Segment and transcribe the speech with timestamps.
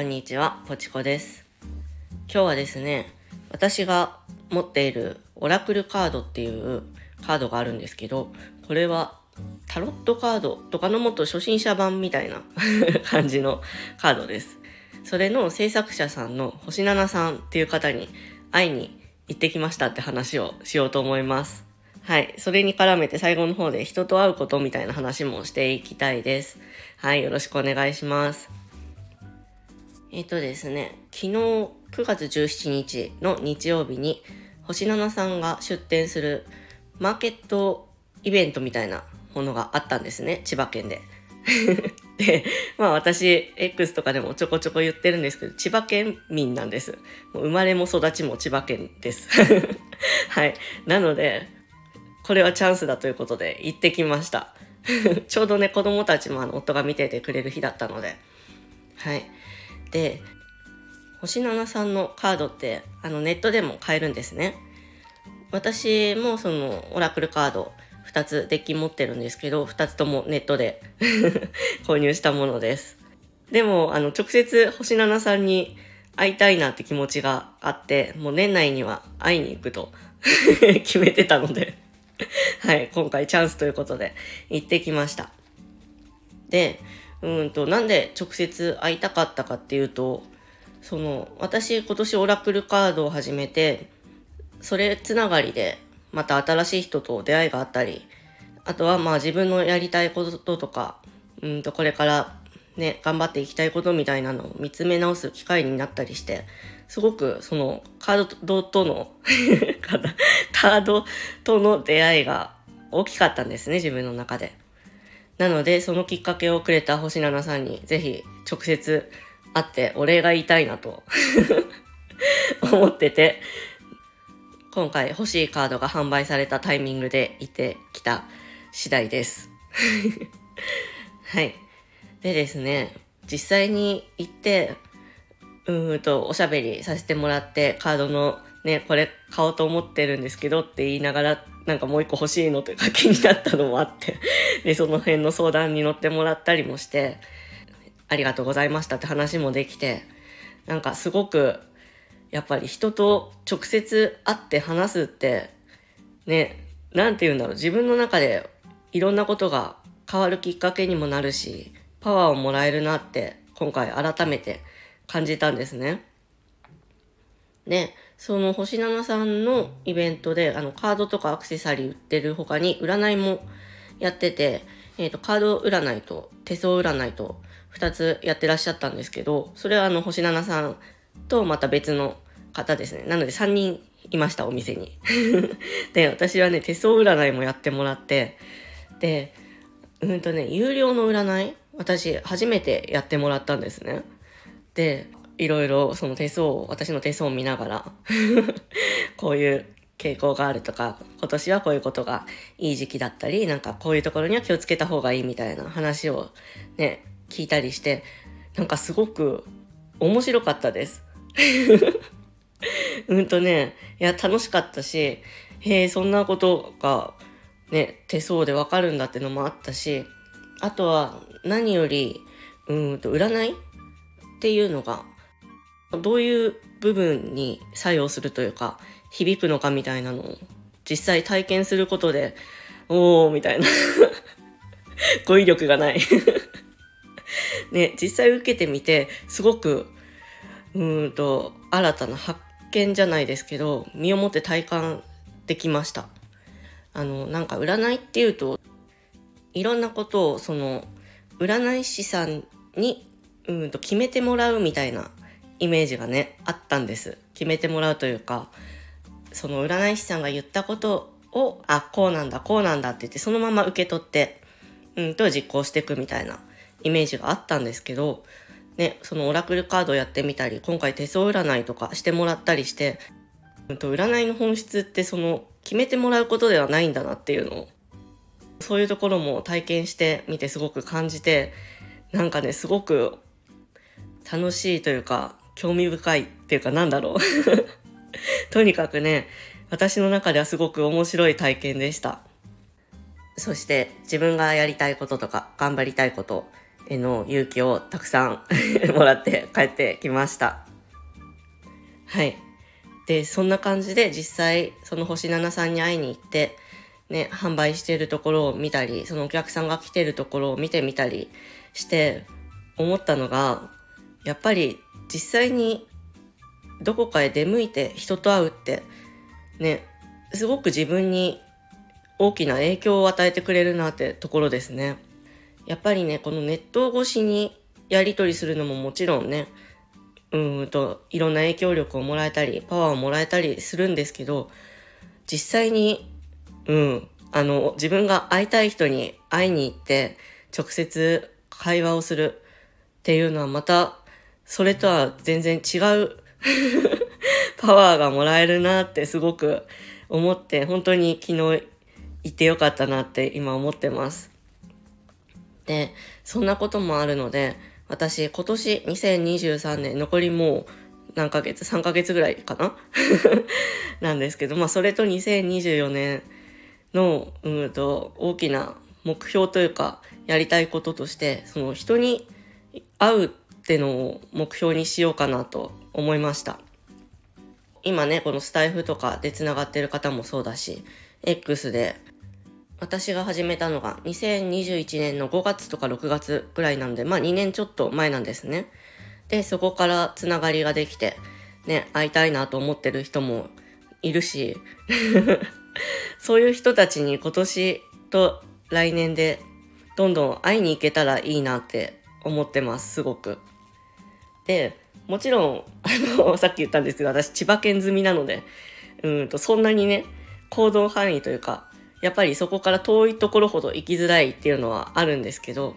[0.00, 1.44] こんにちは、ポチコです。
[2.26, 3.12] 今日はですね、
[3.50, 4.16] 私が
[4.48, 6.84] 持っているオラクルカードっていう
[7.26, 8.32] カードがあるんですけど、
[8.66, 9.18] これは
[9.66, 12.40] タロットカードとかのもっと初心者版みたいな
[13.04, 13.60] 感じの
[13.98, 14.58] カードです。
[15.04, 18.08] それの制作者さんの星七さんっていう方に
[18.50, 18.98] 会いに
[19.28, 21.66] 行ってきましたって話をしようと思います。
[22.04, 22.32] はい。
[22.38, 26.58] それに絡めて最後の方で人と会うことみたいな話もしていきたいです。
[26.96, 27.22] はい。
[27.22, 28.59] よろしくお願いします。
[30.12, 31.70] えっ、とですね、昨日9
[32.04, 34.22] 月17日の日曜日に
[34.64, 36.46] 星七さんが出店する
[36.98, 37.88] マーケット
[38.24, 41.00] イベントみたいなものがあったんですね、千葉県で。
[42.18, 42.44] で、
[42.76, 46.98] まあ私、X とかでもちょこちょこ言ってるんですけど、千葉県民なんです。
[47.32, 49.28] もう生まれも育ちも千葉県です。
[50.30, 50.54] はい。
[50.86, 51.48] なので、
[52.24, 54.54] これはチャンスだということで行ってきました。
[55.28, 58.16] ちょうどね、子供たちもあの夫が見ててくれる日だったので。
[58.96, 59.24] はい。
[59.90, 60.22] で、
[61.20, 64.56] 星七さんのカードってあのネットでも買えるんですね。
[65.52, 67.72] 私もそのオラクルカード
[68.12, 70.82] 2つデッキ持ってるんですけど、2つともネットで
[71.86, 72.98] 購入したものです。
[73.52, 75.76] でも、あの、直接星七さんに
[76.16, 79.92] 会いたいなって気持ちがあって、もう年内には会いに行くと
[80.60, 81.74] 決めてたので、
[82.60, 84.14] はい、今回チャンスということで
[84.48, 85.30] 行ってきました。
[86.48, 86.80] で、
[87.22, 90.22] うんと、なんで直接会いたかったかっていうと、
[90.82, 93.88] その、私今年オラクルカードを始めて、
[94.60, 95.78] それつながりで、
[96.12, 98.06] また新しい人と出会いがあったり、
[98.64, 100.96] あとはまあ自分のやりたいこととか、
[101.42, 102.36] うんとこれから
[102.76, 106.46] ね、頑張っていきたいことみたいなのを見つめ直す機会になったりして、
[106.88, 109.12] すごくそのカードとの
[110.52, 111.04] カード
[111.44, 112.54] との出会いが
[112.90, 114.52] 大きかったんですね、自分の中で。
[115.40, 119.10] なので、そのきっかけをくれた星七さんにぜひ直接
[119.54, 121.02] 会ってお礼が言いたいなと
[122.60, 123.40] 思ってて、
[124.70, 128.24] 今回欲しいカードが販売されたタイミングで行ってきた
[128.70, 129.48] 次第です。
[131.32, 131.54] はい。
[132.20, 132.94] でですね、
[133.24, 134.76] 実際に行って、
[135.64, 144.16] うーんとおしゃべりさせてもらって、カードのね、これ買おうと思ってるんですけどって言いながら、なんかもう一個欲しいのというか気になったのもあって、
[144.64, 147.18] で、その辺の相談に乗ってもらったりもして、
[148.08, 150.02] ありがとうございましたって話もできて、
[150.66, 151.60] なんかすごく、
[152.32, 155.50] やっぱり人と直接会って話すって、
[156.26, 156.58] ね、
[156.92, 158.50] なんて言うんだろう、自分の中で
[158.90, 159.76] いろんなことが
[160.10, 164.60] 変わるきっかけにもなるし、パワーをもらえるなって今回改めて
[165.06, 166.04] 感じたんですね。
[167.64, 173.40] で、その星七さんのイベントであのカードとかアクセサリー売ってる他に占いも
[173.98, 174.62] やってて、
[174.98, 177.40] えっ、と、カード占いと手相占いと
[177.74, 180.76] 2つやってらっしゃったんですけど、それはあの星七さん
[181.28, 182.18] とまた別の
[182.52, 183.04] 方ですね。
[183.06, 183.80] なので3人
[184.10, 184.98] いました、お店に。
[185.94, 188.36] で、私はね、手相占いもやってもらって、
[188.98, 189.32] で、
[190.02, 194.02] うんとね、有料の占い私、初めてやってもらったんですね。
[194.74, 195.08] で、
[195.40, 197.92] いろいろその手相を、私の手相を見ながら、
[199.16, 202.26] こういう傾向があるとか、今年はこういうことが
[202.58, 206.28] いい時期だったり、なんかこういうところには気をつけた方がいいみたいな話を
[206.76, 208.04] ね、聞いたりして、
[208.54, 209.44] なんかすごく
[209.98, 211.02] 面白かったです。
[213.08, 215.20] うんとね、いや、楽しかったし、
[215.60, 217.14] へえ、そんなことが
[217.70, 220.04] ね、手相でわかるんだってのもあったし、
[220.60, 222.20] あとは何より、
[222.68, 223.54] うんと、占いっ
[224.40, 225.04] ていうのが、
[225.98, 228.78] どういう部分に作用するというか、
[229.10, 230.38] 響くのかみたいなのを
[230.88, 232.34] 実際体験することで、
[232.88, 233.66] おー、みたいな。
[235.26, 236.00] 語彙力がない。
[237.72, 239.86] ね、実際受けてみて、すごく、
[240.74, 242.40] うんと、新たな発
[242.72, 245.02] 見じゃないですけど、身をもって体感
[245.46, 246.08] できました。
[246.92, 248.58] あの、なんか占いっていうと、
[249.52, 250.86] いろんなことを、その、
[251.38, 252.44] 占い師さん
[252.76, 253.06] に、
[253.46, 255.10] うんと決めてもらうみたいな
[255.60, 257.18] イメージがね、あったんです。
[257.34, 258.50] 決めてもらうというか、
[259.32, 264.40] その占い師さんが言ったことを、あ、こうなんだ、こうなんだって言って、そのまま受け取って、
[264.96, 266.40] うんと実行していくみたいな
[266.82, 268.24] イメージがあったんですけど、
[268.76, 272.98] ね、そのオラクルカードやってみたり、今回手相占いとかしてもらったりして、
[273.68, 277.68] うんと占いの本質ってその決めてもらうことではないんだなっていうのを、
[278.60, 281.52] そういうところも体験してみてすごく感じて、
[282.12, 283.18] なんかね、すごく
[284.30, 287.16] 楽しいというか、興味深いっていうかなんだろう。
[288.50, 289.28] とにかくね、
[289.68, 292.20] 私の中ではすごく面白い体験でした。
[293.36, 296.50] そして自分がやりたいこととか頑張りたいこと、
[296.88, 298.42] への勇気をたくさん
[298.96, 300.66] もらって帰ってきました。
[302.06, 302.38] はい。
[303.06, 306.56] で、そんな感じで実際その星7さんに会いに行って、
[307.10, 311.28] ね、販売しているところを見たり、そのお客さんが来てるところを見てみたり
[311.74, 312.24] して
[312.78, 313.70] 思ったのが、
[314.24, 314.80] やっぱり
[315.12, 315.86] 実際に
[316.80, 318.82] どこかへ出向いて人と会うって
[319.58, 319.84] ね、
[320.32, 321.40] すごく自分に
[322.18, 324.96] 大きな影響を与えてくれるなってところですね。
[325.66, 327.56] やっぱりね、このネット越しに
[327.88, 329.48] やり取りするのももちろんね、
[330.32, 334.50] うんと、いろんな影響力をもらえたり、パワーをもらえたりするんですけど、
[335.26, 336.10] 実際に、
[336.66, 340.16] うん、あの、自分が会いたい人に会いに行って、
[340.56, 342.42] 直接会話をする
[343.00, 343.99] っていうのはまた、
[344.50, 346.16] それとは全然違う
[347.56, 349.62] パワーがもらえるなってすごく
[350.08, 351.62] 思って、本当に昨日
[352.24, 354.32] 行ってよかったなって今思ってます。
[355.66, 355.94] で、
[356.24, 357.54] そんなこともあるので、
[357.86, 360.66] 私今年2023年残りもう
[361.14, 362.76] 何ヶ月 ?3 ヶ月ぐらいかな？
[364.02, 366.24] なんですけど、まあそれと2024年
[366.92, 368.74] の、うんと、大きな
[369.04, 372.26] 目標というか、やりたいこととして、その人に
[372.98, 373.30] 会う
[373.70, 376.58] ってのを目標にしようかなと思いました。
[377.84, 380.82] 今ね、このスタイフとかで繋がってる方もそうだし、
[381.22, 381.94] X で
[382.80, 388.66] 私が始めたのが2021年の5月とか6月ぐらいなんで、まあ2年ちょっと前なんですね。
[389.28, 391.16] で、そこからつながりができて、
[391.68, 393.50] ね、会いたいなと思ってる人も
[394.02, 394.56] いるし、
[396.18, 399.38] そういう人たちに今年と来年で
[399.94, 403.38] どんどん会いに行けたらいいなって思ってます、すごく。
[404.46, 404.76] で、
[405.06, 408.42] もちろん、あの、 さっき言ったんですけど、私千葉県済みなので、
[409.02, 410.04] うんと、そんなにね、
[410.50, 411.68] 行動範囲というか、
[412.02, 415.76] やっぱりそこから遠いところほど行きづらいっていうのはあるんですけど、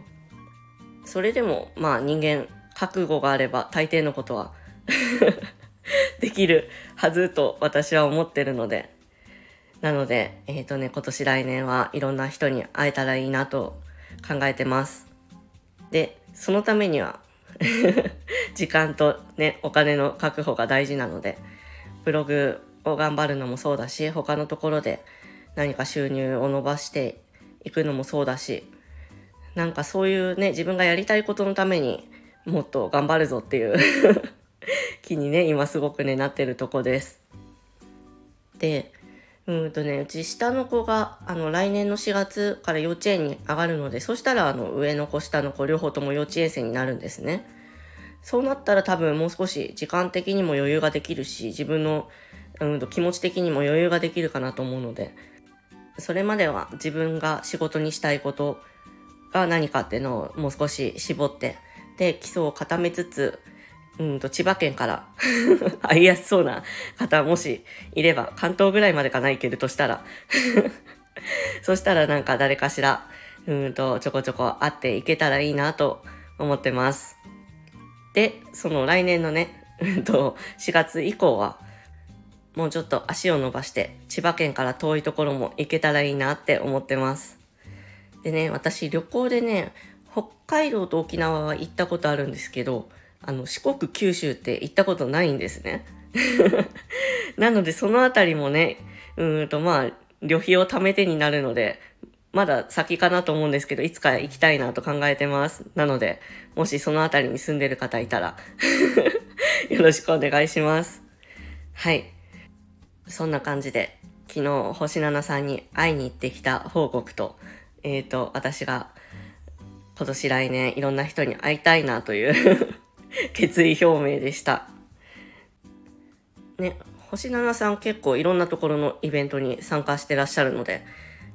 [1.05, 4.51] それでも、まあ人間、覚悟があれば大抵のことは
[6.19, 8.89] できるはずと私は思ってるので、
[9.81, 13.81] なので、えっ、ー、とね、今年来年はいろんな人に会えたらいいなと
[14.27, 15.07] 考えてます。
[15.91, 17.19] で、そのためには
[18.55, 21.37] 時間とね、お金の確保が大事なので、
[22.03, 25.03] ブログを頑張るのもそうだし、他のところで
[25.55, 27.21] 何か収入を伸ばして
[27.63, 28.63] いくのもそうだし、
[29.55, 32.09] なんかそういうね、自分がやりたいことのために
[32.45, 33.75] もっと頑張るぞっていう
[35.01, 37.21] 気にね、今すごくね、なってるとこです。
[38.57, 38.91] で、
[39.45, 47.45] うんとね、うち下の子が、あの、来年の4月から幼稚園に上がるので、そしたら、あの、上の子、下の子、両方とも幼稚園生になるんですね。
[48.21, 52.09] そうなったら多分もう少し時間的にも余裕ができるし、自分の、
[52.61, 55.13] うんと気持ち的にも余裕ができるかなと思うので、
[55.97, 58.59] それまでは自分が仕事にしたいこと
[59.33, 61.57] が何かっていうのをもう少し絞って、
[61.97, 63.39] で、基礎を固めつつ、
[63.99, 65.07] うんと、千葉県から
[65.81, 66.63] 会いやすそうな
[66.97, 67.63] 方もし
[67.93, 70.03] いれば、関東ぐらいまでかな、行けるとしたら。
[71.61, 73.07] そしたらなんか誰かしら、
[73.45, 76.03] うんと、ちょこちょこ会っていけたらいいなと
[76.39, 77.17] 思ってます。
[78.13, 81.59] で、その来年のね、うんと、4月以降は、
[82.55, 87.39] もうちょっと足を伸ばして、千葉県から遠いところも行けたらいいなって思ってます。
[88.23, 89.73] でね、私旅行でね、
[90.11, 92.89] 北海道と沖縄は行ったことあるんですけど、
[93.23, 95.85] あの、四国、九州って行ったことないんですね。
[97.37, 98.77] なので、そのあたりもね、
[99.17, 101.79] うんと、まあ、旅費を貯めてになるので、
[102.33, 105.65] まだ先かなと思うんですけど、いつか行きたいなと考えてます。
[105.75, 106.19] なので、
[106.55, 108.37] もしそのあたりに住んでる方いたら
[109.69, 111.01] よろしくお願いします。
[111.73, 112.05] はい。
[113.07, 117.37] そんな感じで、昨日、星七さんに会いに行ってきた報告と、
[117.83, 118.87] えっ、ー、と、私が
[119.95, 122.75] 今年来年いろんな人に会いたいなという
[123.33, 124.67] 決意表明でした。
[126.57, 126.77] ね、
[127.09, 130.85] ほしななさん結構いろんなところのイベントに参加してらっしゃるので、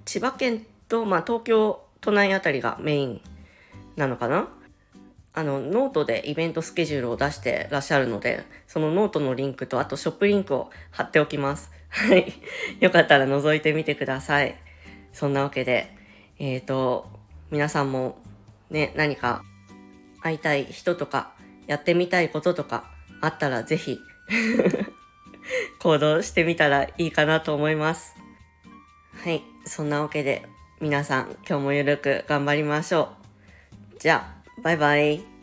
[0.05, 3.21] 千葉県と、まあ、東京都内あたりがメイン
[3.97, 4.49] なのかな？
[5.35, 11.71] あの、ノートでイベントスケジュールを出してらっしゃるので、そのノートのリンクと、あとショップリンクを貼っておきます。
[11.91, 12.33] はい。
[12.81, 14.57] よかったら覗いてみてください。
[15.13, 15.95] そんなわけで、
[16.41, 17.09] えっ、ー、と、
[17.51, 18.19] 皆さんも
[18.69, 19.45] ね、何か
[20.21, 21.33] 会いたい人とか、
[21.69, 24.01] やってみたいこととかあったらぜひ
[25.79, 28.17] 行動してみたらいいかなと思います。
[29.23, 29.43] はい。
[29.65, 30.47] そんなわけで
[30.81, 33.13] 皆さん今日もゆるく頑張りましょ
[33.97, 34.01] う。
[34.01, 35.38] じゃあ、バイバイ。